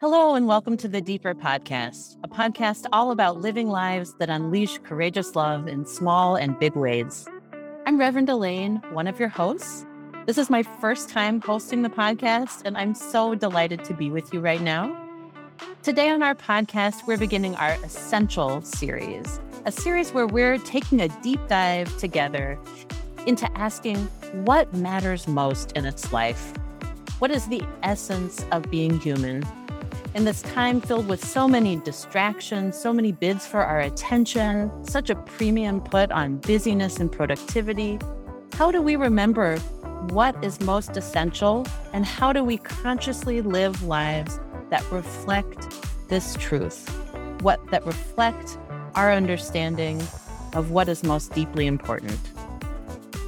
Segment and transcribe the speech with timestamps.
[0.00, 4.78] Hello, and welcome to the Deeper Podcast, a podcast all about living lives that unleash
[4.78, 7.28] courageous love in small and big ways.
[7.84, 9.84] I'm Reverend Elaine, one of your hosts.
[10.24, 14.32] This is my first time hosting the podcast, and I'm so delighted to be with
[14.32, 14.90] you right now.
[15.82, 21.08] Today on our podcast, we're beginning our Essential series, a series where we're taking a
[21.20, 22.58] deep dive together
[23.26, 23.98] into asking
[24.46, 26.54] what matters most in its life.
[27.18, 29.44] What is the essence of being human?
[30.14, 35.08] In this time filled with so many distractions, so many bids for our attention, such
[35.08, 37.98] a premium put on busyness and productivity,
[38.54, 39.58] how do we remember
[40.10, 44.40] what is most essential and how do we consciously live lives
[44.70, 45.72] that reflect
[46.08, 46.88] this truth,
[47.42, 48.58] what that reflect
[48.96, 50.00] our understanding
[50.54, 52.18] of what is most deeply important?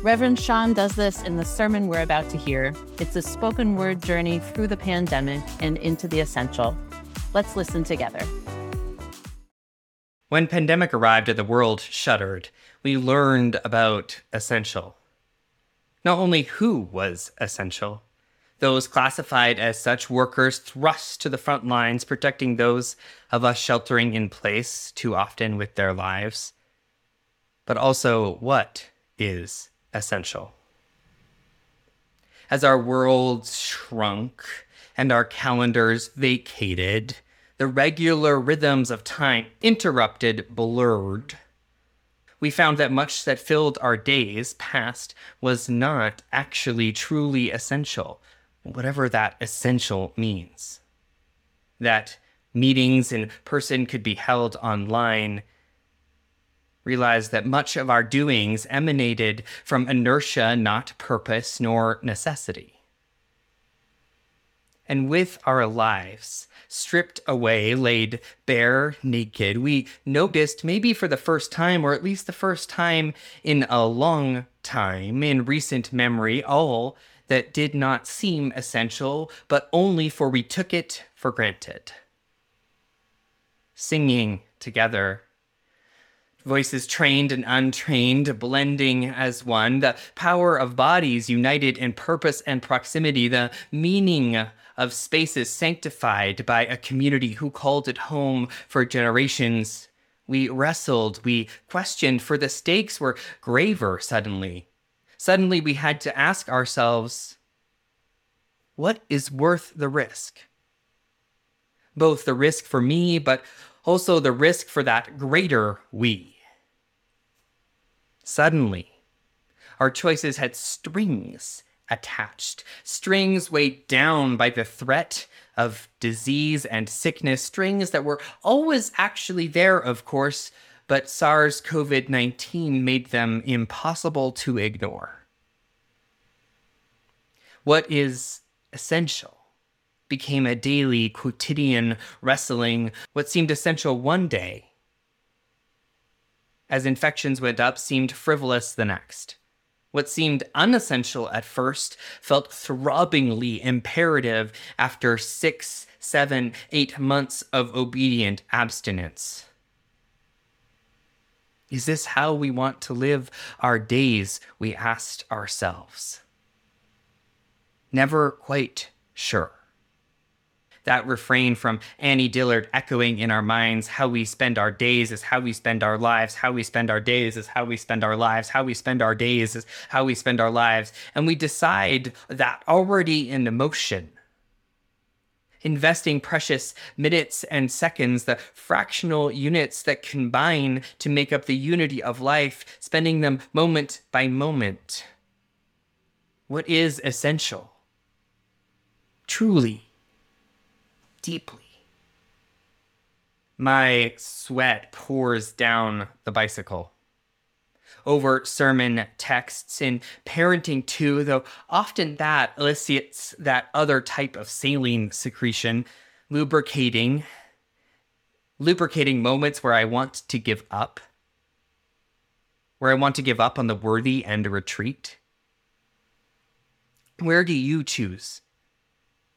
[0.02, 2.74] Reverend Sean does this in the sermon we're about to hear.
[2.98, 6.77] It's a spoken word journey through the pandemic and into the essential.
[7.34, 8.19] Let's listen together.
[10.29, 12.49] When pandemic arrived and the world shuddered,
[12.82, 14.96] we learned about essential.
[16.05, 18.02] Not only who was essential,
[18.59, 22.96] those classified as such workers thrust to the front lines, protecting those
[23.30, 26.55] of us sheltering in place too often with their lives,
[27.66, 30.52] but also what is essential.
[32.51, 34.45] As our worlds shrunk
[34.96, 37.16] and our calendars vacated,
[37.59, 41.38] the regular rhythms of time interrupted, blurred,
[42.43, 48.21] we found that much that filled our days past was not actually truly essential,
[48.65, 50.80] whatever that essential means.
[51.79, 52.18] That
[52.52, 55.45] meetings in person could be held online
[56.85, 62.80] realized that much of our doings emanated from inertia, not purpose nor necessity.
[64.89, 71.53] And with our lives stripped away, laid bare, naked, we noticed, maybe for the first
[71.53, 76.97] time, or at least the first time in a long time in recent memory, all
[77.29, 81.93] that did not seem essential, but only for we took it for granted.
[83.75, 85.23] Singing together
[86.45, 92.63] voices trained and untrained blending as one, the power of bodies united in purpose and
[92.63, 99.89] proximity, the meaning of spaces sanctified by a community who called it home for generations.
[100.27, 104.69] We wrestled, we questioned, for the stakes were graver suddenly.
[105.19, 107.37] Suddenly, we had to ask ourselves
[108.75, 110.39] what is worth the risk?
[111.97, 113.45] Both the risk for me, but
[113.85, 116.31] also the risk for that greater we.
[118.32, 118.91] Suddenly,
[119.78, 127.43] our choices had strings attached, strings weighed down by the threat of disease and sickness,
[127.43, 130.50] strings that were always actually there, of course,
[130.87, 135.26] but SARS CoV 19 made them impossible to ignore.
[137.64, 138.41] What is
[138.72, 139.37] essential
[140.09, 142.93] became a daily, quotidian wrestling.
[143.12, 144.72] What seemed essential one day
[146.72, 149.37] as infections went up seemed frivolous the next.
[149.91, 158.43] What seemed unessential at first felt throbbingly imperative after six, seven, eight months of obedient
[158.53, 159.44] abstinence.
[161.69, 163.31] Is this how we want to live
[163.61, 164.41] our days?
[164.59, 166.22] We asked ourselves.
[167.93, 169.53] Never quite sure
[170.84, 175.22] that refrain from Annie Dillard echoing in our minds how we spend our days is
[175.22, 178.16] how we spend our lives, how we spend our days is how we spend our
[178.16, 180.93] lives, how we spend our days is how we spend our lives.
[181.15, 184.10] And we decide that already in motion.
[185.65, 192.03] Investing precious minutes and seconds, the fractional units that combine to make up the unity
[192.03, 195.04] of life, spending them moment by moment.
[196.49, 197.70] What is essential?
[199.28, 199.92] Truly
[201.22, 201.60] deeply.
[203.56, 206.93] My sweat pours down the bicycle.
[208.05, 215.12] Over sermon texts in parenting too, though often that elicits that other type of saline
[215.12, 215.85] secretion,
[216.29, 217.23] lubricating,
[218.58, 220.99] lubricating moments where I want to give up,
[222.79, 225.19] where I want to give up on the worthy and retreat.
[227.20, 228.41] Where do you choose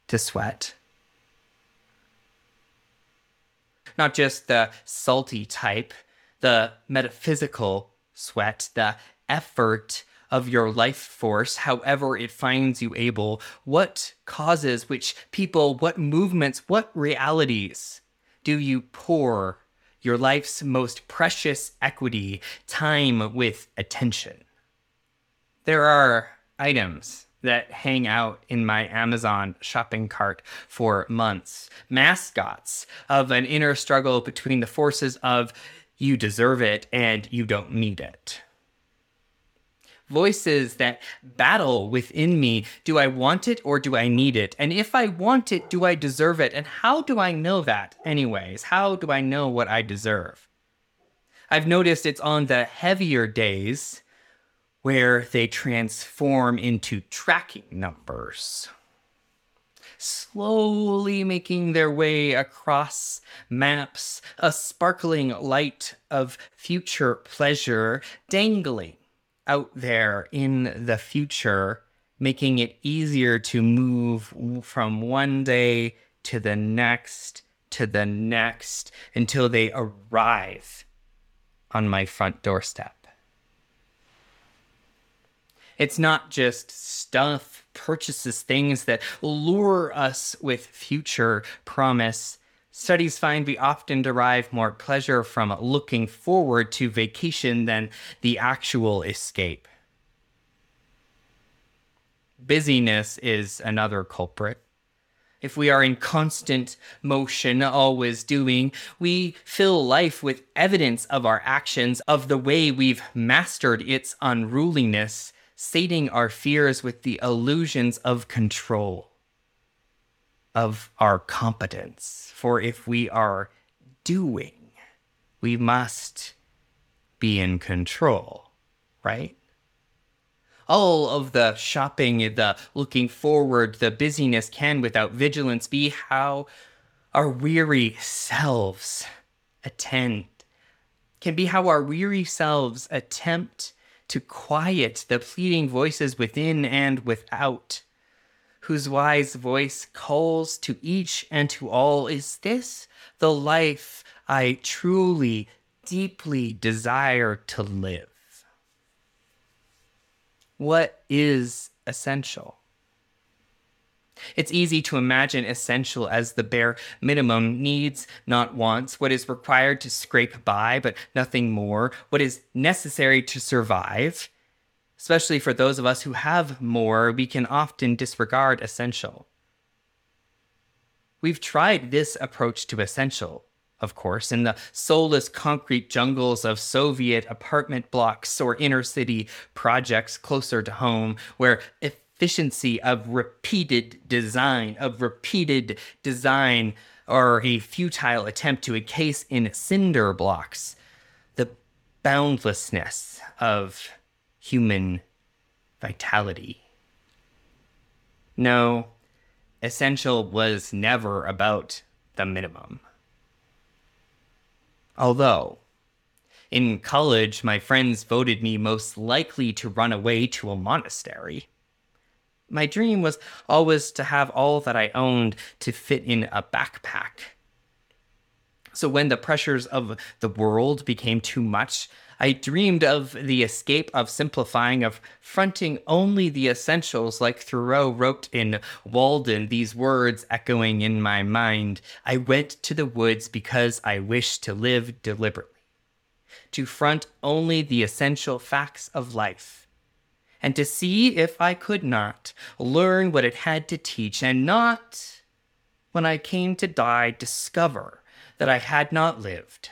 [0.07, 0.73] to sweat?
[3.97, 5.93] Not just the salty type,
[6.41, 8.95] the metaphysical sweat, the
[9.27, 15.97] effort of your life force, however it finds you able, what causes, which people, what
[15.97, 18.01] movements, what realities
[18.43, 19.59] do you pour
[20.01, 24.43] your life's most precious equity, time with attention?
[25.65, 33.31] There are items that hang out in my Amazon shopping cart for months, mascots of
[33.31, 35.53] an inner struggle between the forces of
[35.97, 38.41] you deserve it and you don't need it.
[40.09, 44.55] Voices that battle within me do I want it or do I need it?
[44.59, 46.53] And if I want it, do I deserve it?
[46.53, 48.63] And how do I know that, anyways?
[48.63, 50.47] How do I know what I deserve?
[51.49, 54.03] I've noticed it's on the heavier days
[54.85, 58.69] where they transform into tracking numbers,
[59.97, 67.99] slowly making their way across maps, a sparkling light of future pleasure
[68.29, 68.95] dangling
[69.47, 71.81] out there in the future,
[72.19, 77.41] making it easier to move from one day to the next
[77.71, 80.85] to the next until they arrive
[81.71, 83.04] on my front doorstep.
[85.77, 92.37] It's not just stuff, purchases, things that lure us with future promise.
[92.71, 97.89] Studies find we often derive more pleasure from looking forward to vacation than
[98.21, 99.67] the actual escape.
[102.37, 104.61] Busyness is another culprit.
[105.41, 111.41] If we are in constant motion, always doing, we fill life with evidence of our
[111.45, 118.27] actions, of the way we've mastered its unruliness, sating our fears with the illusions of
[118.27, 119.11] control,
[120.53, 122.31] of our competence.
[122.35, 123.49] For if we are
[124.03, 124.71] doing,
[125.41, 126.33] we must
[127.19, 128.51] be in control,
[129.03, 129.37] right?
[130.67, 136.47] All of the shopping, the looking forward, the busyness can, without vigilance, be how
[137.13, 139.05] our weary selves
[139.63, 140.25] attend,
[141.21, 143.73] can be how our weary selves attempt
[144.07, 147.83] to quiet the pleading voices within and without,
[148.61, 152.87] whose wise voice calls to each and to all Is this
[153.19, 155.47] the life I truly,
[155.85, 158.09] deeply desire to live?
[160.57, 162.59] What is essential?
[164.35, 169.81] It's easy to imagine essential as the bare minimum needs, not wants, what is required
[169.81, 174.29] to scrape by, but nothing more, what is necessary to survive.
[174.97, 179.27] Especially for those of us who have more, we can often disregard essential.
[181.21, 183.45] We've tried this approach to essential,
[183.79, 190.17] of course, in the soulless concrete jungles of Soviet apartment blocks or inner city projects
[190.17, 196.73] closer to home, where if efficiency of repeated design, of repeated design,
[197.07, 200.75] or a futile attempt to encase in cinder blocks
[201.35, 201.49] the
[202.03, 203.89] boundlessness of
[204.39, 205.01] human
[205.81, 206.61] vitality.
[208.37, 208.87] No,
[209.61, 211.81] Essential was never about
[212.15, 212.79] the minimum.
[214.97, 215.57] Although,
[216.51, 221.47] in college, my friends voted me most likely to run away to a monastery.
[222.49, 223.17] My dream was
[223.49, 227.33] always to have all that I owned to fit in a backpack.
[228.71, 231.89] So when the pressures of the world became too much,
[232.19, 238.29] I dreamed of the escape of simplifying, of fronting only the essentials, like Thoreau wrote
[238.31, 241.81] in Walden, these words echoing in my mind.
[242.05, 245.61] I went to the woods because I wished to live deliberately,
[246.51, 249.64] to front only the essential facts of life
[250.45, 255.21] and to see if I could not learn what it had to teach, and not,
[255.91, 258.03] when I came to die, discover
[258.37, 259.71] that I had not lived.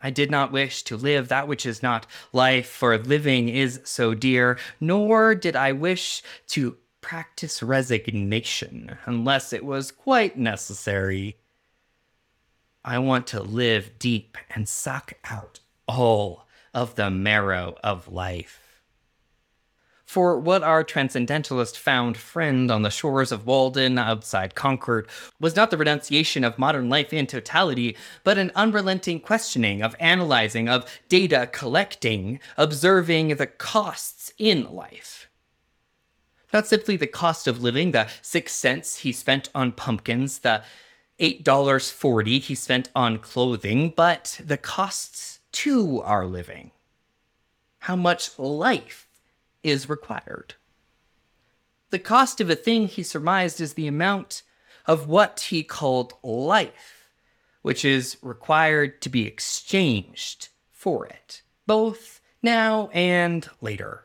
[0.00, 4.14] I did not wish to live that which is not life, for living is so
[4.14, 11.36] dear, nor did I wish to practice resignation unless it was quite necessary.
[12.84, 18.61] I want to live deep and suck out all of the marrow of life.
[20.12, 25.08] For what our transcendentalist found friend on the shores of Walden outside Concord
[25.40, 30.68] was not the renunciation of modern life in totality, but an unrelenting questioning of analyzing,
[30.68, 35.30] of data collecting, observing the costs in life.
[36.52, 40.62] Not simply the cost of living, the six cents he spent on pumpkins, the
[41.20, 46.70] $8.40 he spent on clothing, but the costs to our living.
[47.78, 49.08] How much life
[49.62, 50.54] is required.
[51.90, 54.42] The cost of a thing, he surmised, is the amount
[54.86, 57.10] of what he called life,
[57.62, 64.04] which is required to be exchanged for it, both now and later.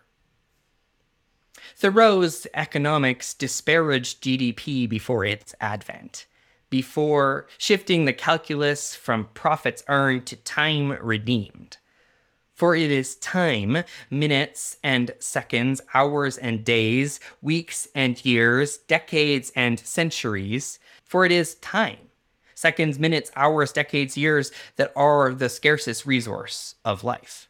[1.76, 6.26] Thoreau's economics disparaged GDP before its advent,
[6.70, 11.78] before shifting the calculus from profits earned to time redeemed.
[12.58, 19.80] For it is time, minutes and seconds, hours and days, weeks and years, decades and
[19.80, 20.80] centuries.
[21.04, 22.10] For it is time,
[22.56, 27.47] seconds, minutes, hours, decades, years that are the scarcest resource of life.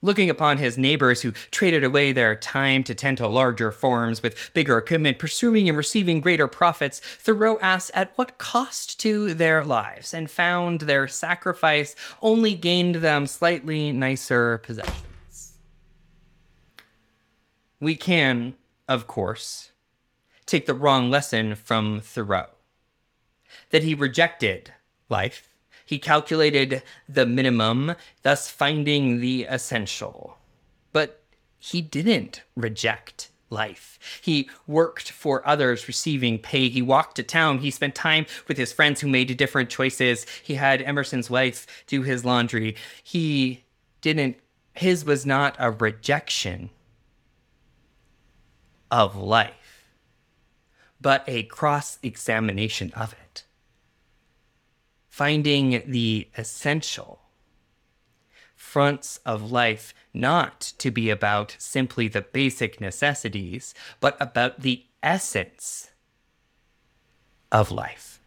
[0.00, 4.52] Looking upon his neighbors who traded away their time to tend to larger farms with
[4.54, 10.14] bigger equipment, pursuing and receiving greater profits, Thoreau asked at what cost to their lives
[10.14, 15.54] and found their sacrifice only gained them slightly nicer possessions.
[17.80, 18.54] We can,
[18.88, 19.72] of course,
[20.46, 22.46] take the wrong lesson from Thoreau
[23.70, 24.72] that he rejected
[25.08, 25.47] life
[25.88, 30.36] he calculated the minimum, thus finding the essential.
[30.92, 31.22] But
[31.56, 33.98] he didn't reject life.
[34.20, 36.68] He worked for others, receiving pay.
[36.68, 37.60] He walked to town.
[37.60, 40.26] He spent time with his friends who made different choices.
[40.42, 42.76] He had Emerson's wife do his laundry.
[43.02, 43.64] He
[44.02, 44.36] didn't,
[44.74, 46.68] his was not a rejection
[48.90, 49.94] of life,
[51.00, 53.27] but a cross examination of it
[55.18, 57.18] finding the essential
[58.54, 65.90] fronts of life not to be about simply the basic necessities, but about the essence
[67.50, 68.20] of life.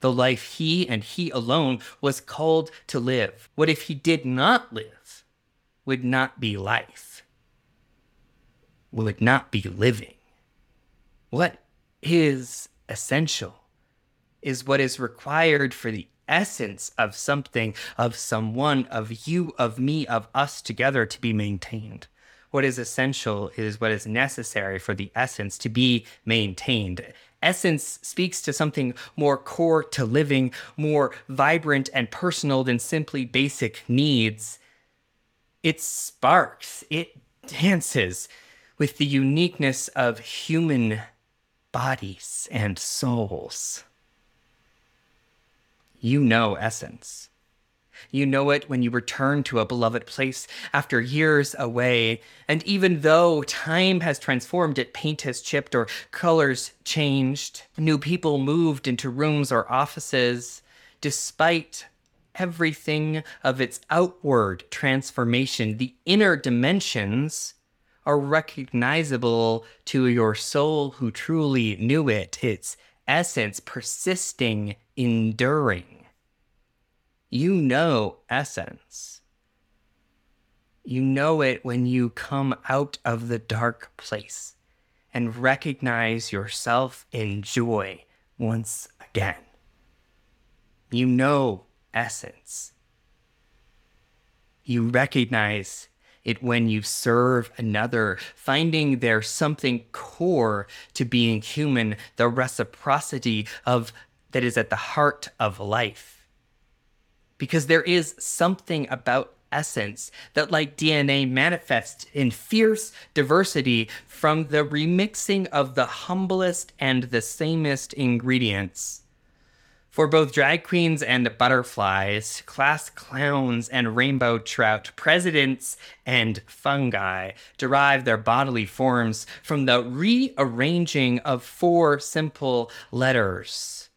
[0.00, 3.48] The life he and he alone was called to live.
[3.54, 5.24] What if he did not live?
[5.86, 7.22] Would not be life,
[8.90, 10.16] would it not be living.
[11.30, 11.56] What
[12.02, 13.61] is essential?
[14.42, 20.06] Is what is required for the essence of something, of someone, of you, of me,
[20.06, 22.06] of us together to be maintained.
[22.50, 27.04] What is essential is what is necessary for the essence to be maintained.
[27.42, 33.82] Essence speaks to something more core to living, more vibrant and personal than simply basic
[33.88, 34.58] needs.
[35.62, 38.28] It sparks, it dances
[38.78, 41.00] with the uniqueness of human
[41.72, 43.84] bodies and souls
[46.02, 47.30] you know essence.
[48.10, 52.20] You know it when you return to a beloved place after years away.
[52.48, 58.38] And even though time has transformed it, paint has chipped or colors changed, new people
[58.38, 60.62] moved into rooms or offices,
[61.00, 61.86] despite
[62.34, 67.54] everything of its outward transformation, the inner dimensions
[68.04, 76.06] are recognizable to your soul who truly knew it, its essence persisting enduring.
[77.30, 79.20] You know essence.
[80.84, 84.56] You know it when you come out of the dark place
[85.14, 88.04] and recognize yourself in joy
[88.38, 89.36] once again.
[90.90, 92.72] You know essence.
[94.64, 95.88] You recognize
[96.24, 103.92] it when you serve another, finding there's something core to being human, the reciprocity of
[104.30, 106.26] that is at the heart of life.
[107.38, 114.64] Because there is something about essence that, like DNA, manifests in fierce diversity from the
[114.64, 119.01] remixing of the humblest and the samest ingredients.
[119.92, 128.06] For both drag queens and butterflies, class clowns and rainbow trout, presidents and fungi derive
[128.06, 133.90] their bodily forms from the rearranging of four simple letters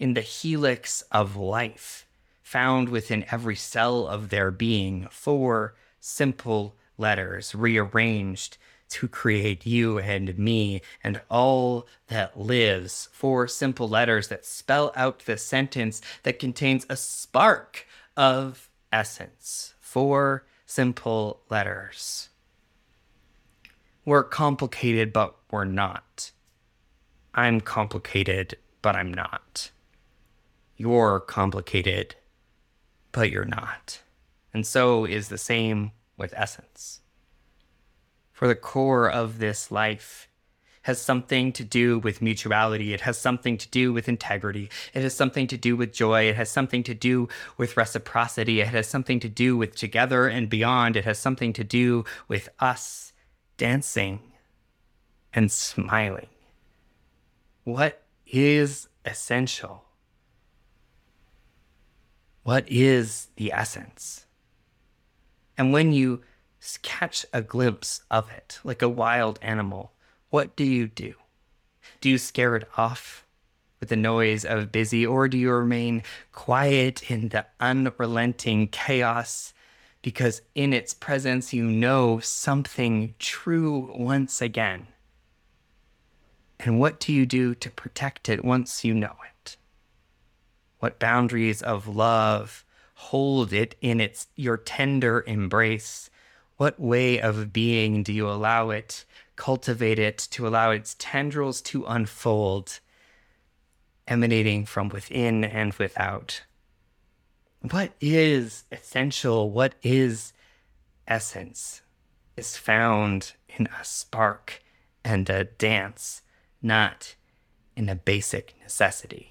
[0.00, 2.04] in the helix of life
[2.42, 8.58] found within every cell of their being, four simple letters rearranged
[8.90, 13.08] to create you and me and all that lives.
[13.12, 19.74] Four simple letters that spell out the sentence that contains a spark of essence.
[19.80, 22.28] Four simple letters.
[24.04, 26.30] We're complicated, but we're not.
[27.34, 29.70] I'm complicated, but I'm not
[30.78, 32.14] you're complicated,
[33.10, 34.00] but you're not.
[34.54, 37.00] And so is the same with essence.
[38.38, 40.28] For the core of this life
[40.82, 42.94] has something to do with mutuality.
[42.94, 44.70] It has something to do with integrity.
[44.94, 46.28] It has something to do with joy.
[46.28, 48.60] It has something to do with reciprocity.
[48.60, 50.94] It has something to do with together and beyond.
[50.94, 53.12] It has something to do with us
[53.56, 54.20] dancing
[55.32, 56.28] and smiling.
[57.64, 59.82] What is essential?
[62.44, 64.26] What is the essence?
[65.56, 66.22] And when you
[66.76, 69.92] catch a glimpse of it, like a wild animal,
[70.28, 71.14] what do you do?
[72.02, 73.24] Do you scare it off
[73.80, 79.54] with the noise of busy, or do you remain quiet in the unrelenting chaos?
[80.02, 84.88] Because in its presence, you know something true once again.
[86.60, 89.56] And what do you do to protect it once you know it?
[90.80, 96.10] What boundaries of love hold it in its your tender embrace?
[96.58, 99.04] What way of being do you allow it,
[99.36, 102.80] cultivate it, to allow its tendrils to unfold,
[104.08, 106.42] emanating from within and without?
[107.70, 109.52] What is essential?
[109.52, 110.32] What is
[111.06, 111.82] essence?
[112.36, 114.60] Is found in a spark
[115.04, 116.22] and a dance,
[116.60, 117.14] not
[117.76, 119.30] in a basic necessity.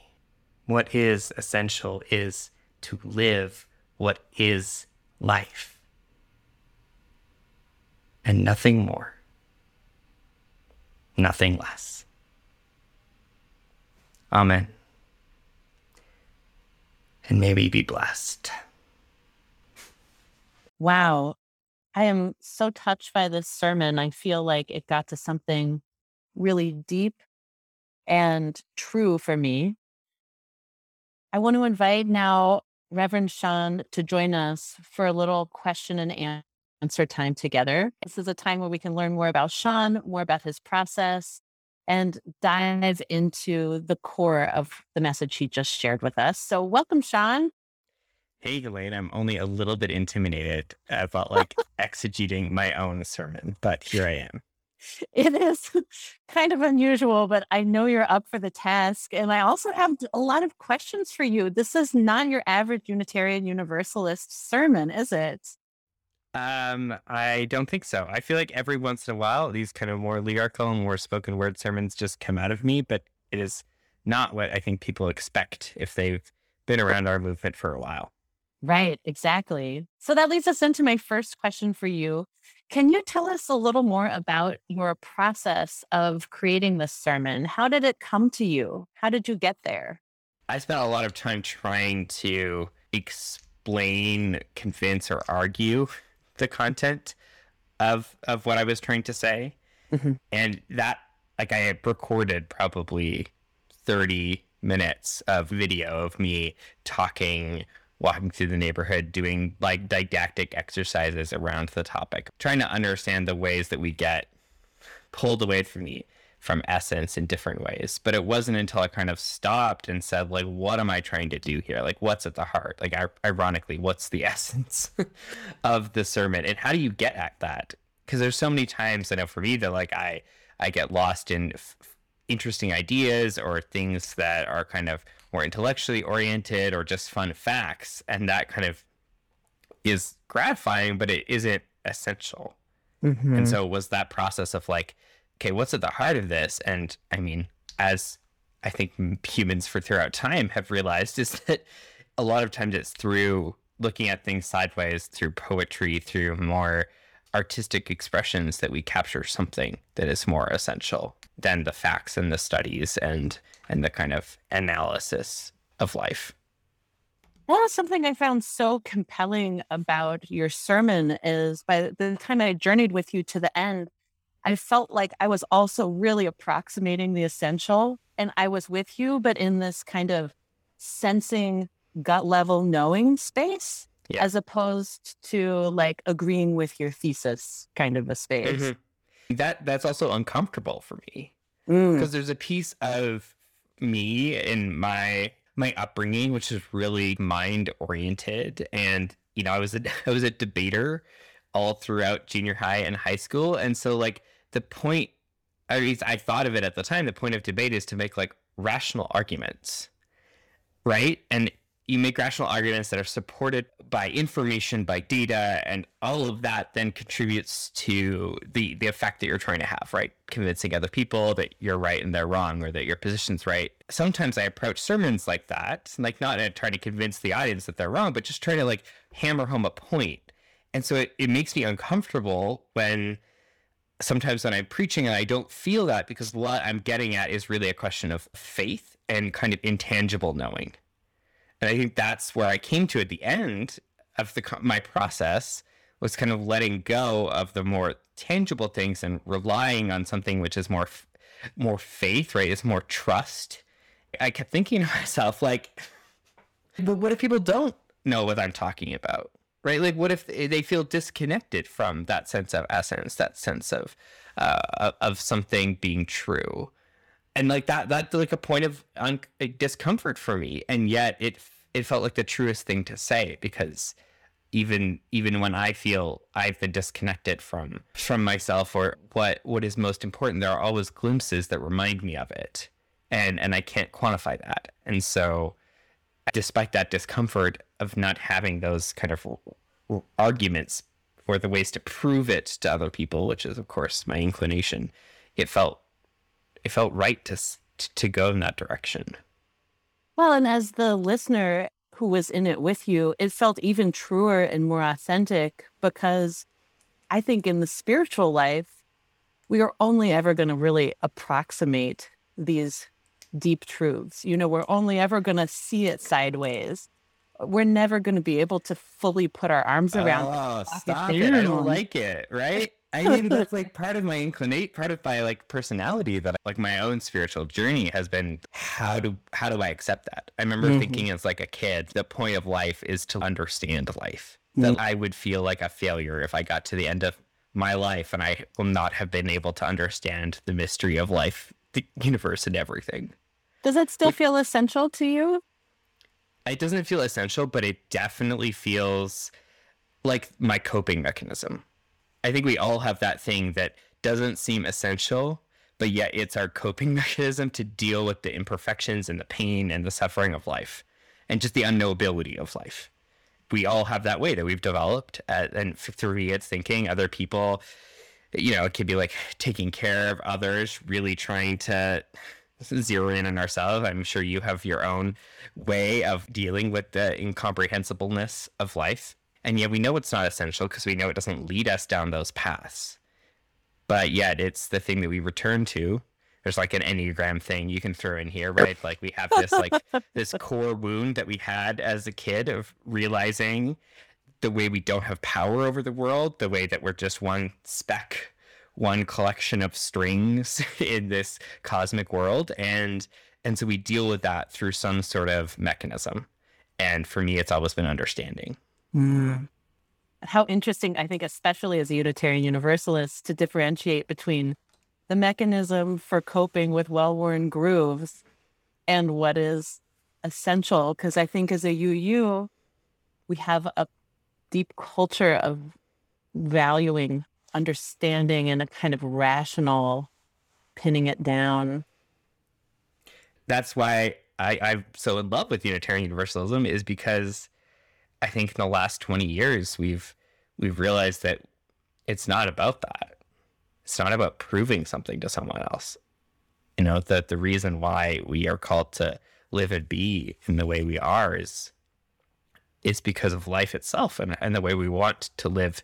[0.66, 2.52] What is essential is
[2.84, 3.68] to live
[3.98, 4.86] what is
[5.20, 5.77] life
[8.28, 9.14] and nothing more,
[11.16, 12.06] nothing less.
[14.34, 14.68] Amen.
[17.30, 18.52] And may we be blessed.
[20.78, 21.36] Wow.
[21.96, 23.98] I am so touched by this sermon.
[23.98, 25.82] I feel like it got to something
[26.36, 27.16] really deep
[28.06, 29.78] and true for me.
[31.32, 36.12] I want to invite now Reverend Sean to join us for a little question and
[36.82, 37.92] answer time together.
[38.04, 41.42] This is a time where we can learn more about Sean, more about his process,
[41.88, 46.40] and dive into the core of the message he just shared with us.
[46.40, 47.52] So, welcome, Sean.
[48.40, 53.84] Hey, Elaine, I'm only a little bit intimidated about like exegeting my own sermon, but
[53.84, 54.42] here I am.
[55.12, 55.72] It is
[56.28, 59.14] kind of unusual, but I know you're up for the task.
[59.14, 61.50] And I also have a lot of questions for you.
[61.50, 65.42] This is not your average Unitarian Universalist sermon, is it?
[66.34, 68.08] Um, I don't think so.
[68.10, 70.98] I feel like every once in a while, these kind of more lyrical and more
[70.98, 73.64] spoken word sermons just come out of me, but it is
[74.06, 76.32] not what I think people expect if they've
[76.66, 78.12] been around our movement for a while.
[78.62, 79.88] Right, exactly.
[80.00, 82.26] So that leads us into my first question for you.
[82.70, 87.46] Can you tell us a little more about your process of creating this sermon?
[87.46, 88.88] How did it come to you?
[88.96, 90.02] How did you get there?
[90.50, 95.88] I spent a lot of time trying to explain, convince, or argue
[96.38, 97.16] the content
[97.80, 99.56] of of what I was trying to say,
[99.92, 100.14] mm-hmm.
[100.32, 101.00] and that
[101.38, 103.28] like I had recorded probably
[103.72, 107.66] thirty minutes of video of me talking
[108.00, 113.36] walking through the neighborhood doing like didactic exercises around the topic trying to understand the
[113.36, 114.28] ways that we get
[115.12, 116.06] pulled away from the
[116.48, 118.00] from essence in different ways.
[118.02, 121.30] But it wasn't until I kind of stopped and said, like, what am I trying
[121.32, 121.82] to do here?
[121.82, 122.80] Like, what's at the heart?
[122.80, 124.92] Like, ironically, what's the essence
[125.66, 126.46] of the sermon?
[126.46, 127.74] And how do you get at that?
[128.06, 130.22] Because there's so many times I know for me that like I
[130.58, 131.76] I get lost in f-
[132.30, 138.02] interesting ideas or things that are kind of more intellectually oriented or just fun facts,
[138.08, 138.86] and that kind of
[139.84, 142.56] is gratifying, but it isn't essential.
[143.04, 143.36] Mm-hmm.
[143.36, 144.96] And so was that process of like
[145.38, 146.60] okay, what's at the heart of this?
[146.66, 147.48] And I mean,
[147.80, 148.18] as
[148.64, 151.64] I think humans for throughout time have realized, is that
[152.18, 156.88] a lot of times it's through looking at things sideways, through poetry, through more
[157.36, 162.38] artistic expressions that we capture something that is more essential than the facts and the
[162.38, 166.34] studies and and the kind of analysis of life.
[167.48, 172.92] Well, something I found so compelling about your sermon is by the time I journeyed
[172.92, 173.90] with you to the end,
[174.44, 179.20] I felt like I was also really approximating the essential and I was with you,
[179.20, 180.34] but in this kind of
[180.78, 181.70] sensing
[182.02, 184.24] gut level knowing space yeah.
[184.24, 188.62] as opposed to like agreeing with your thesis kind of a space.
[188.62, 189.36] Mm-hmm.
[189.36, 191.34] That that's also uncomfortable for me
[191.66, 192.12] because mm.
[192.12, 193.36] there's a piece of
[193.82, 199.76] me in my my upbringing which is really mind oriented and you know I was
[199.76, 201.04] a I was a debater
[201.54, 205.10] all throughout junior high and high school and so like the point,
[205.70, 207.96] at least I thought of it at the time, the point of debate is to
[207.96, 209.90] make like rational arguments,
[210.86, 211.20] right?
[211.30, 211.52] And
[211.88, 216.74] you make rational arguments that are supported by information, by data, and all of that
[216.74, 220.12] then contributes to the the effect that you're trying to have, right?
[220.28, 223.72] Convincing other people that you're right and they're wrong, or that your position's right.
[223.90, 227.90] Sometimes I approach sermons like that, like not trying to convince the audience that they're
[227.90, 228.84] wrong, but just trying to like
[229.14, 230.27] hammer home a point.
[230.78, 233.18] And so it, it makes me uncomfortable when
[234.00, 237.50] sometimes when I'm preaching and I don't feel that because what I'm getting at is
[237.50, 240.74] really a question of faith and kind of intangible knowing.
[241.60, 243.80] And I think that's where I came to at the end
[244.20, 245.64] of the my process
[246.00, 250.58] was kind of letting go of the more tangible things and relying on something which
[250.58, 250.88] is more
[251.56, 252.52] more faith, right?
[252.52, 253.64] It's more trust.
[254.22, 255.82] I kept thinking to myself like
[256.78, 257.74] but what if people don't
[258.06, 259.32] know what I'm talking about?
[259.68, 259.82] Right?
[259.82, 263.98] Like, what if they feel disconnected from that sense of essence, that sense of
[264.38, 266.72] uh, of something being true,
[267.36, 269.20] and like that that's like a point of un-
[269.58, 271.38] discomfort for me, and yet it
[271.74, 273.94] it felt like the truest thing to say because
[274.54, 279.76] even even when I feel I've been disconnected from from myself or what what is
[279.78, 282.70] most important, there are always glimpses that remind me of it,
[283.12, 285.56] and and I can't quantify that, and so
[286.34, 289.26] despite that discomfort of not having those kind of
[290.18, 290.84] arguments
[291.28, 294.92] or the ways to prove it to other people, which is of course my inclination,
[295.36, 295.82] it felt
[296.64, 297.38] it felt right to
[297.96, 299.06] to go in that direction.
[300.16, 304.42] Well, and as the listener who was in it with you, it felt even truer
[304.42, 306.46] and more authentic because
[307.10, 308.84] I think in the spiritual life,
[309.48, 312.88] we are only ever going to really approximate these
[313.40, 314.26] deep truths.
[314.26, 316.90] You know, we're only ever going to see it sideways.
[317.40, 320.34] We're never going to be able to fully put our arms around.
[320.34, 321.34] Oh, stop it!
[321.34, 322.28] I don't like it.
[322.32, 322.72] Right?
[322.94, 326.58] I mean, that's like part of my inclinate, part of my like personality that like
[326.58, 328.40] my own spiritual journey has been.
[328.52, 330.32] How do how do I accept that?
[330.40, 330.80] I remember mm-hmm.
[330.80, 334.38] thinking as like a kid, the point of life is to understand life.
[334.56, 334.82] That mm-hmm.
[334.82, 337.16] I would feel like a failure if I got to the end of
[337.54, 341.54] my life and I will not have been able to understand the mystery of life
[341.74, 343.14] the universe and everything.
[343.68, 345.44] Does it still feel essential to you?
[346.46, 349.30] It doesn't feel essential, but it definitely feels
[350.06, 351.66] like my coping mechanism.
[352.24, 355.42] I think we all have that thing that doesn't seem essential,
[355.80, 359.84] but yet it's our coping mechanism to deal with the imperfections and the pain and
[359.84, 360.86] the suffering of life
[361.28, 362.90] and just the unknowability of life.
[363.52, 367.62] We all have that way that we've developed, at, and through it's thinking other people
[368.34, 372.04] you know, it could be like taking care of others, really trying to
[372.64, 373.88] zero in on ourselves.
[373.88, 375.16] I'm sure you have your own
[375.56, 379.16] way of dealing with the incomprehensibleness of life.
[379.44, 382.12] And yet we know it's not essential because we know it doesn't lead us down
[382.12, 383.00] those paths.
[383.88, 386.02] But yet it's the thing that we return to.
[386.44, 388.78] There's like an Enneagram thing you can throw in here, right?
[388.84, 389.74] Like we have this like
[390.14, 393.78] this core wound that we had as a kid of realizing
[394.42, 397.54] the way we don't have power over the world, the way that we're just one
[397.64, 398.34] speck,
[398.78, 403.08] one collection of strings in this cosmic world, and
[403.44, 406.28] and so we deal with that through some sort of mechanism.
[406.80, 408.58] And for me, it's always been understanding.
[408.94, 409.48] Mm.
[410.22, 414.56] How interesting, I think, especially as a Unitarian Universalist, to differentiate between
[415.08, 418.24] the mechanism for coping with well worn grooves
[418.88, 419.80] and what is
[420.24, 420.94] essential.
[420.94, 422.50] Because I think as a UU,
[423.28, 423.88] we have a
[424.52, 425.60] deep culture of
[426.36, 427.26] valuing
[427.58, 430.10] understanding and a kind of rational
[430.76, 431.84] pinning it down.
[433.48, 437.50] That's why I, I'm so in love with Unitarian Universalism is because
[438.22, 440.16] I think in the last 20 years we've
[440.58, 441.42] we've realized that
[442.06, 443.18] it's not about that.
[443.84, 445.98] It's not about proving something to someone else.
[446.78, 449.20] You know, that the reason why we are called to
[449.52, 451.72] live and be in the way we are is
[452.84, 455.82] is because of life itself and, and the way we want to live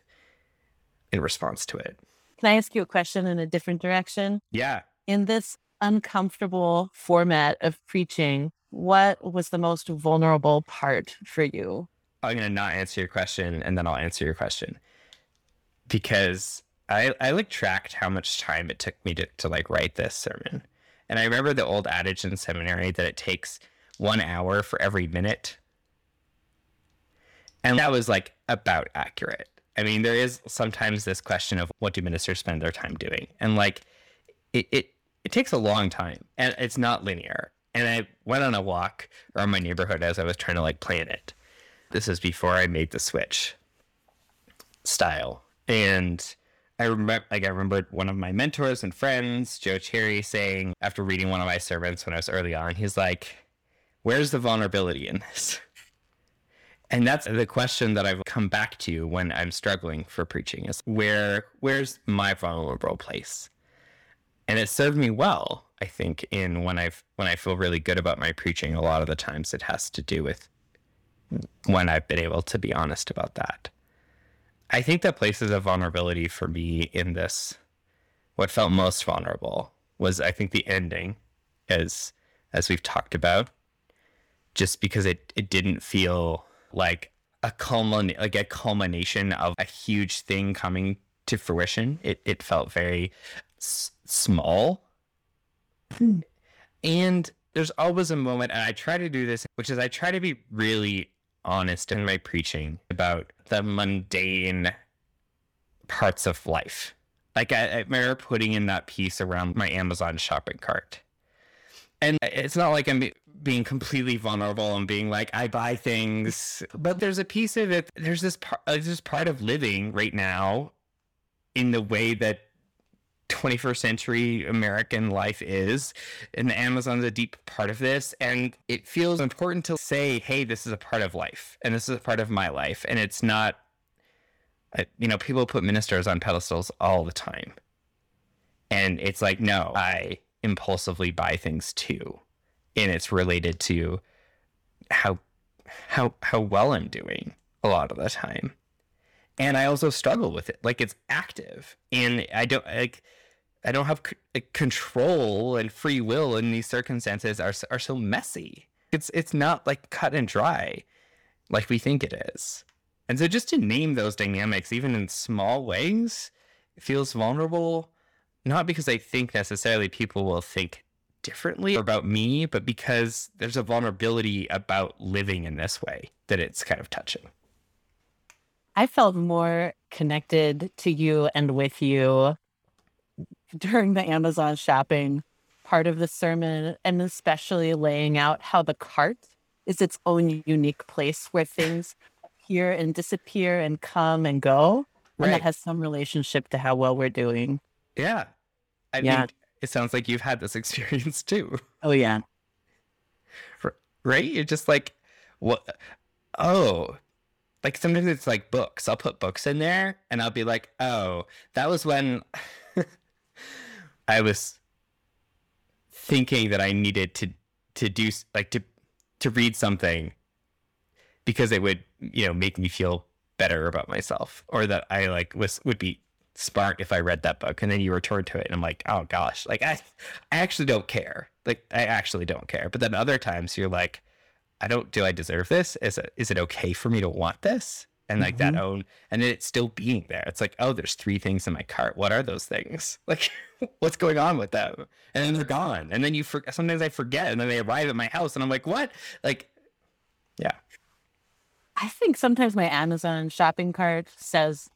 [1.13, 1.97] in response to it.
[2.39, 4.41] Can I ask you a question in a different direction?
[4.51, 4.81] Yeah.
[5.07, 11.87] In this uncomfortable format of preaching, what was the most vulnerable part for you?
[12.23, 14.79] I'm going to not answer your question and then I'll answer your question
[15.87, 19.95] because I, I like tracked how much time it took me to, to like write
[19.95, 20.63] this sermon.
[21.07, 23.59] And I remember the old adage in seminary that it takes
[23.97, 25.57] one hour for every minute
[27.63, 29.47] and that was like about accurate.
[29.77, 33.27] I mean, there is sometimes this question of what do ministers spend their time doing?
[33.39, 33.81] And like
[34.53, 34.89] it it,
[35.23, 37.51] it takes a long time and it's not linear.
[37.73, 40.79] And I went on a walk around my neighborhood as I was trying to like
[40.79, 41.33] plan it.
[41.91, 43.55] This is before I made the switch
[44.83, 45.43] style.
[45.67, 46.35] And
[46.79, 51.03] I remember like I remember one of my mentors and friends, Joe Cherry, saying after
[51.03, 53.35] reading one of my sermons when I was early on, he's like,
[54.03, 55.59] Where's the vulnerability in this?
[56.93, 60.83] And that's the question that I've come back to when I'm struggling for preaching is
[60.85, 63.49] where where's my vulnerable place?
[64.47, 67.97] And it served me well, I think, in when I've when I feel really good
[67.97, 70.47] about my preaching, a lot of the times it has to do with
[71.65, 73.69] when I've been able to be honest about that.
[74.69, 77.55] I think that places of vulnerability for me in this
[78.35, 81.15] what felt most vulnerable was I think the ending,
[81.67, 82.13] as
[82.53, 83.49] as we've talked about,
[84.53, 90.21] just because it it didn't feel like a culmin like a culmination of a huge
[90.21, 91.99] thing coming to fruition.
[92.03, 93.11] It it felt very
[93.57, 94.83] s- small.
[96.83, 100.11] And there's always a moment, and I try to do this, which is I try
[100.11, 101.11] to be really
[101.45, 104.73] honest in my preaching about the mundane
[105.87, 106.95] parts of life.
[107.35, 111.01] Like I, I remember putting in that piece around my Amazon shopping cart.
[112.03, 113.09] And it's not like I'm
[113.43, 117.89] being completely vulnerable and being like, I buy things, but there's a piece of it.
[117.95, 120.73] There's this part, uh, there's this part of living right now
[121.55, 122.41] in the way that
[123.29, 125.93] 21st century American life is.
[126.33, 128.13] And Amazon's a deep part of this.
[128.19, 131.87] And it feels important to say, hey, this is a part of life and this
[131.87, 132.85] is a part of my life.
[132.89, 133.55] And it's not,
[134.77, 137.53] uh, you know, people put ministers on pedestals all the time.
[138.69, 142.19] And it's like, no, I impulsively buy things too.
[142.75, 144.01] And it's related to
[144.91, 145.19] how
[145.89, 148.53] how how well I'm doing a lot of the time
[149.37, 150.59] and I also struggle with it.
[150.63, 153.01] Like it's active, and I don't like
[153.63, 158.67] I don't have c- control and free will in these circumstances are are so messy.
[158.91, 160.83] It's it's not like cut and dry,
[161.49, 162.63] like we think it is.
[163.09, 166.31] And so just to name those dynamics, even in small ways,
[166.79, 167.89] feels vulnerable.
[168.45, 170.83] Not because I think necessarily people will think
[171.21, 176.63] differently about me, but because there's a vulnerability about living in this way that it's
[176.63, 177.23] kind of touching.
[178.75, 182.37] I felt more connected to you and with you
[183.57, 185.23] during the Amazon shopping
[185.63, 189.17] part of the sermon, and especially laying out how the cart
[189.65, 194.85] is its own unique place where things appear and disappear and come and go.
[195.17, 195.27] Right.
[195.27, 197.61] And that has some relationship to how well we're doing.
[197.95, 198.25] Yeah.
[198.93, 199.19] I yeah.
[199.21, 201.57] think it sounds like you've had this experience too.
[201.81, 202.21] Oh, yeah.
[204.03, 204.25] Right?
[204.25, 204.93] You're just like,
[205.39, 205.77] what?
[206.37, 206.97] Oh,
[207.63, 208.89] like sometimes it's like books.
[208.89, 212.21] I'll put books in there and I'll be like, oh, that was when
[214.07, 214.59] I was
[215.91, 217.29] thinking that I needed to
[217.75, 218.61] to do like to
[219.19, 220.11] to read something
[221.25, 223.05] because it would you know make me feel
[223.37, 226.01] better about myself or that I like was would be
[226.35, 228.83] smart if I read that book and then you return to it and I'm like
[228.87, 229.79] oh gosh like I
[230.31, 234.01] I actually don't care like I actually don't care but then other times you're like
[234.63, 235.75] I don't do I deserve this?
[235.81, 237.85] Is it is it okay for me to want this?
[238.07, 238.55] And like mm-hmm.
[238.55, 240.23] that own and then it's still being there.
[240.25, 241.97] It's like, oh, there's three things in my cart.
[241.97, 242.97] What are those things?
[243.07, 243.29] Like
[243.79, 244.73] what's going on with them?
[245.13, 245.87] And then they're gone.
[245.91, 248.43] And then you for, sometimes I forget and then they arrive at my house and
[248.43, 248.91] I'm like, what?
[249.21, 249.49] Like
[250.37, 250.51] yeah.
[251.75, 254.69] I think sometimes my Amazon shopping cart says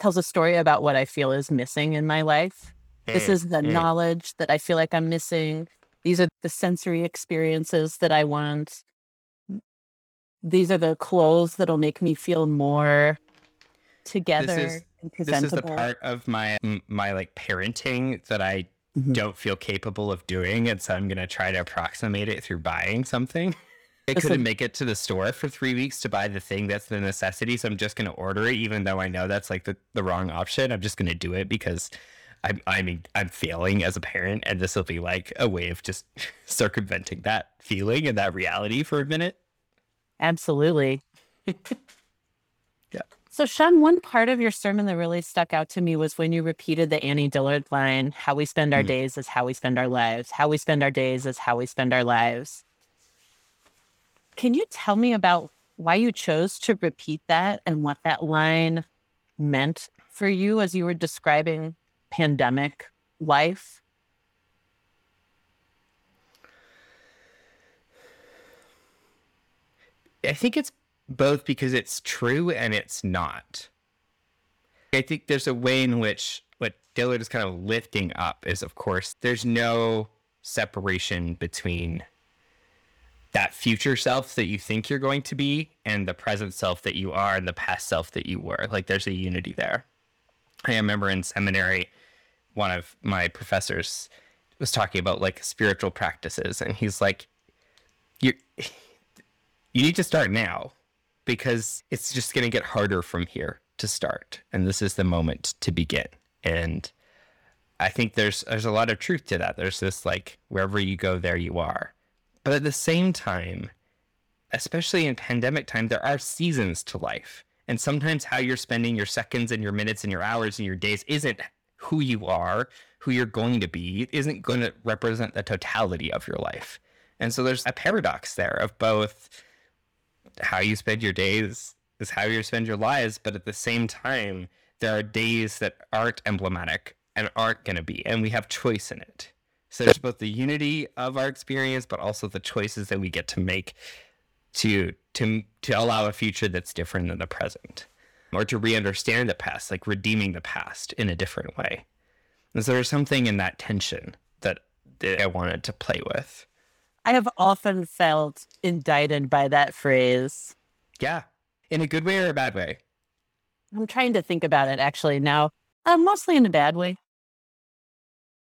[0.00, 2.74] tells a story about what I feel is missing in my life.
[3.06, 3.14] Mm.
[3.14, 3.72] This is the mm.
[3.72, 5.68] knowledge that I feel like I'm missing.
[6.02, 8.82] These are the sensory experiences that I want
[10.42, 13.18] these are the clothes that'll make me feel more
[14.04, 15.42] together is, and presentable.
[15.42, 16.58] This is the part of my
[16.88, 19.12] my like parenting that I mm-hmm.
[19.12, 23.04] don't feel capable of doing, and so I'm gonna try to approximate it through buying
[23.04, 23.54] something.
[24.10, 26.86] I couldn't make it to the store for three weeks to buy the thing that's
[26.86, 29.76] the necessity, so I'm just gonna order it, even though I know that's like the,
[29.94, 30.72] the wrong option.
[30.72, 31.90] I'm just gonna do it because
[32.44, 35.68] I'm I mean I'm failing as a parent, and this will be like a way
[35.68, 36.04] of just
[36.46, 39.36] circumventing that feeling and that reality for a minute.
[40.18, 41.02] Absolutely.
[41.46, 43.00] yeah.
[43.30, 46.32] So, Sean, one part of your sermon that really stuck out to me was when
[46.32, 48.88] you repeated the Annie Dillard line how we spend our mm.
[48.88, 50.32] days is how we spend our lives.
[50.32, 52.64] How we spend our days is how we spend our lives.
[54.36, 58.84] Can you tell me about why you chose to repeat that and what that line
[59.38, 61.74] meant for you as you were describing
[62.10, 62.86] pandemic
[63.18, 63.80] life?
[70.22, 70.72] I think it's
[71.08, 73.68] both because it's true and it's not.
[74.92, 78.62] I think there's a way in which what Dillard is kind of lifting up is,
[78.62, 80.08] of course, there's no
[80.42, 82.04] separation between
[83.32, 86.96] that future self that you think you're going to be and the present self that
[86.96, 88.66] you are and the past self that you were.
[88.70, 89.86] Like there's a unity there.
[90.64, 91.88] I remember in seminary,
[92.54, 94.08] one of my professors
[94.58, 97.28] was talking about like spiritual practices, and he's like,
[98.20, 98.34] "You."
[99.72, 100.72] you need to start now
[101.24, 104.40] because it's just going to get harder from here to start.
[104.52, 106.06] And this is the moment to begin.
[106.42, 106.90] And
[107.78, 109.56] I think there's there's a lot of truth to that.
[109.56, 111.94] There's this like wherever you go, there you are.
[112.44, 113.70] But at the same time,
[114.52, 117.44] especially in pandemic time, there are seasons to life.
[117.68, 120.76] And sometimes how you're spending your seconds and your minutes and your hours and your
[120.76, 121.40] days isn't
[121.76, 122.68] who you are
[123.00, 126.78] who you're going to be isn't going to represent the totality of your life.
[127.18, 129.42] And so there's a paradox there of both
[130.40, 133.86] how you spend your days is how you spend your lives, but at the same
[133.86, 134.48] time,
[134.80, 138.90] there are days that aren't emblematic and aren't going to be, and we have choice
[138.90, 139.32] in it.
[139.70, 143.28] So there's both the unity of our experience, but also the choices that we get
[143.28, 143.74] to make
[144.54, 147.86] to to to allow a future that's different than the present,
[148.32, 151.84] or to re-understand the past, like redeeming the past in a different way.
[152.52, 154.58] And so there's something in that tension that,
[154.98, 156.46] that I wanted to play with.
[157.04, 160.56] I have often felt indicted by that phrase.
[161.00, 161.22] Yeah,
[161.70, 162.78] in a good way or a bad way.
[163.74, 165.50] I'm trying to think about it actually now,
[165.86, 166.96] uh, mostly in a bad way.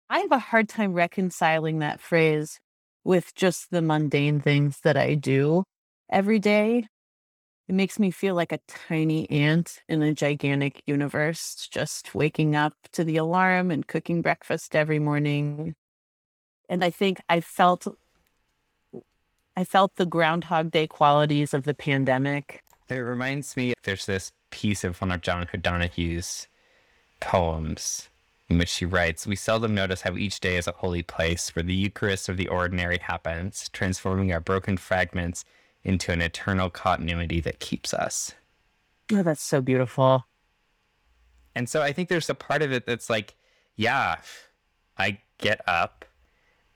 [0.09, 2.59] I have a hard time reconciling that phrase
[3.03, 5.63] with just the mundane things that I do
[6.09, 6.87] every day.
[7.67, 12.73] It makes me feel like a tiny ant in a gigantic universe, just waking up
[12.91, 15.73] to the alarm and cooking breakfast every morning.
[16.67, 17.87] And I think I felt
[19.55, 22.63] I felt the groundhog day qualities of the pandemic.
[22.89, 26.47] It reminds me there's this piece of one of John O'Donohue's
[27.19, 28.09] poems
[28.53, 31.63] in which she writes, We seldom notice how each day is a holy place where
[31.63, 35.43] the Eucharist of the ordinary happens, transforming our broken fragments
[35.83, 38.33] into an eternal continuity that keeps us.
[39.11, 40.25] Oh, that's so beautiful.
[41.55, 43.33] And so I think there's a part of it that's like,
[43.75, 44.17] yeah,
[44.97, 46.05] I get up,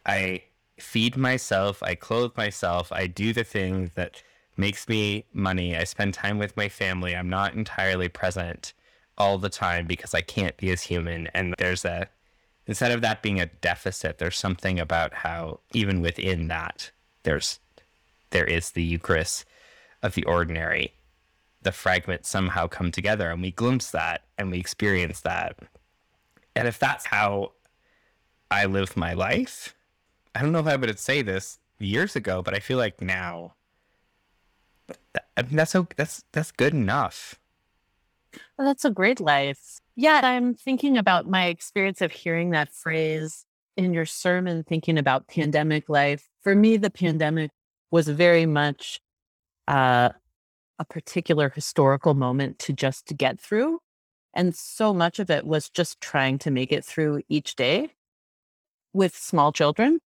[0.06, 0.44] I
[0.80, 4.24] feed myself, I clothe myself, I do the thing that
[4.58, 8.74] makes me money, I spend time with my family, I'm not entirely present
[9.18, 11.28] all the time because I can't be as human.
[11.34, 12.10] And there's a,
[12.66, 16.92] instead of that being a deficit, there's something about how even within that,
[17.24, 17.60] there's,
[18.30, 19.46] there is the Eucharist
[20.04, 20.94] of the ordinary.
[21.62, 25.58] The fragments somehow come together and we glimpse that and we experience that.
[26.56, 27.54] And if that's how
[28.50, 29.76] I live my life,
[30.34, 33.54] I don't know if I would say this years ago, but I feel like now
[35.36, 37.40] I mean, that's so that's that's good enough.
[38.58, 39.80] Well, that's a great life.
[39.96, 45.28] Yeah, I'm thinking about my experience of hearing that phrase in your sermon, thinking about
[45.28, 46.28] pandemic life.
[46.42, 47.52] For me, the pandemic
[47.92, 49.00] was very much
[49.68, 50.10] uh,
[50.80, 53.80] a particular historical moment to just get through.
[54.34, 57.94] And so much of it was just trying to make it through each day
[58.94, 60.00] with small children.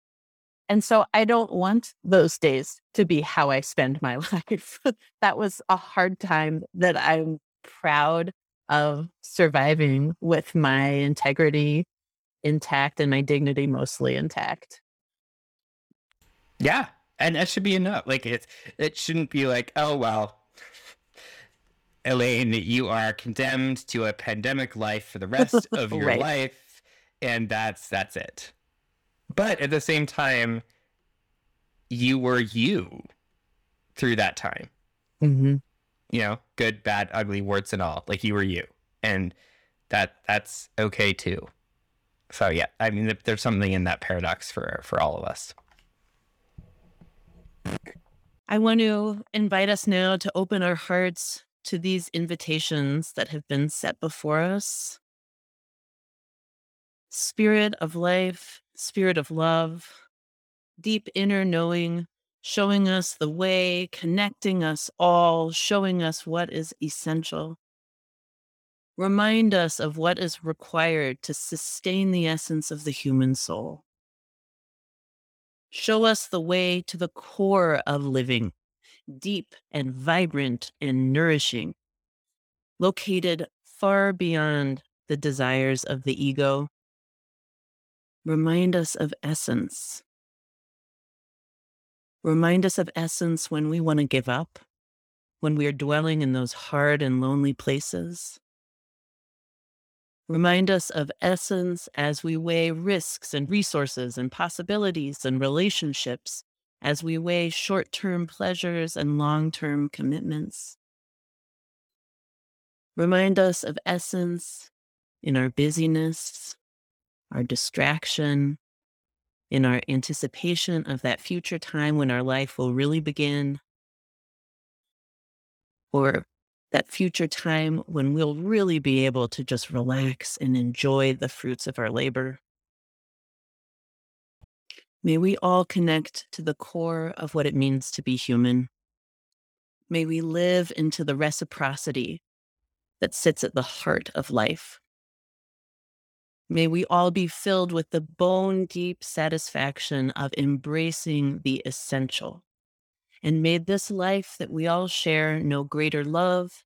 [0.68, 4.78] And so I don't want those days to be how I spend my life.
[5.20, 8.32] that was a hard time that I'm proud
[8.68, 11.84] of surviving with my integrity
[12.42, 14.80] intact and my dignity mostly intact.
[16.58, 16.86] Yeah.
[17.18, 18.04] And that should be enough.
[18.06, 18.46] Like it
[18.78, 20.38] it shouldn't be like, oh well,
[22.04, 26.20] Elaine, you are condemned to a pandemic life for the rest of your right.
[26.20, 26.82] life,
[27.20, 28.52] and that's that's it.
[29.34, 30.62] But at the same time,
[31.90, 33.02] you were you
[33.96, 34.70] through that time.
[35.22, 35.56] Mm-hmm
[36.10, 38.04] you know, good, bad, ugly, warts and all.
[38.06, 38.66] Like you were you,
[39.02, 39.34] and
[39.88, 41.46] that that's okay too.
[42.30, 45.54] So yeah, I mean, there's something in that paradox for for all of us.
[48.48, 53.46] I want to invite us now to open our hearts to these invitations that have
[53.46, 54.98] been set before us.
[57.10, 59.92] Spirit of life, spirit of love,
[60.80, 62.06] deep inner knowing
[62.42, 67.58] showing us the way, connecting us all, showing us what is essential.
[68.96, 73.82] Remind us of what is required to sustain the essence of the human soul.
[75.70, 78.52] Show us the way to the core of living,
[79.18, 81.74] deep and vibrant and nourishing,
[82.78, 86.68] located far beyond the desires of the ego.
[88.24, 90.02] Remind us of essence,
[92.22, 94.58] Remind us of essence when we want to give up,
[95.40, 98.38] when we are dwelling in those hard and lonely places.
[100.28, 106.44] Remind us of essence as we weigh risks and resources and possibilities and relationships,
[106.82, 110.76] as we weigh short term pleasures and long term commitments.
[112.96, 114.70] Remind us of essence
[115.22, 116.54] in our busyness,
[117.32, 118.58] our distraction,
[119.50, 123.60] in our anticipation of that future time when our life will really begin,
[125.92, 126.26] or
[126.72, 131.66] that future time when we'll really be able to just relax and enjoy the fruits
[131.66, 132.38] of our labor.
[135.02, 138.68] May we all connect to the core of what it means to be human.
[139.88, 142.22] May we live into the reciprocity
[143.00, 144.78] that sits at the heart of life.
[146.52, 152.42] May we all be filled with the bone deep satisfaction of embracing the essential.
[153.22, 156.64] And may this life that we all share know greater love,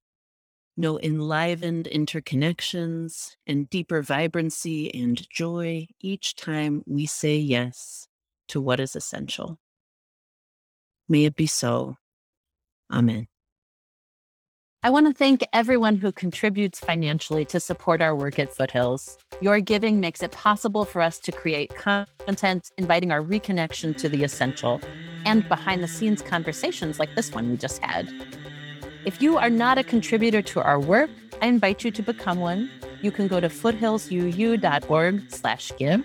[0.74, 8.08] know enlivened interconnections, and deeper vibrancy and joy each time we say yes
[8.48, 9.58] to what is essential.
[11.10, 11.96] May it be so.
[12.90, 13.26] Amen.
[14.84, 19.16] I want to thank everyone who contributes financially to support our work at Foothills.
[19.40, 24.24] Your giving makes it possible for us to create content inviting our reconnection to the
[24.24, 24.82] essential
[25.24, 28.12] and behind the scenes conversations like this one we just had.
[29.06, 31.08] If you are not a contributor to our work,
[31.40, 32.70] I invite you to become one.
[33.00, 36.04] You can go to foothillsuu.org slash give.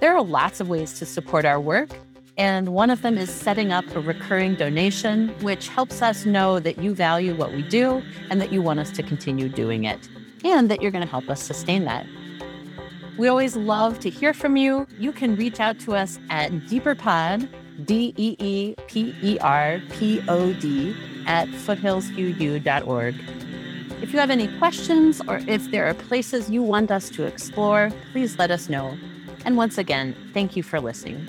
[0.00, 1.90] There are lots of ways to support our work,
[2.36, 6.78] and one of them is setting up a recurring donation, which helps us know that
[6.78, 10.08] you value what we do and that you want us to continue doing it,
[10.44, 12.06] and that you're going to help us sustain that.
[13.18, 14.86] We always love to hear from you.
[14.98, 17.48] You can reach out to us at deeperpod,
[17.84, 23.14] D E E P E R P O D, at foothillsuu.org.
[24.00, 27.92] If you have any questions or if there are places you want us to explore,
[28.12, 28.96] please let us know.
[29.44, 31.28] And once again, thank you for listening.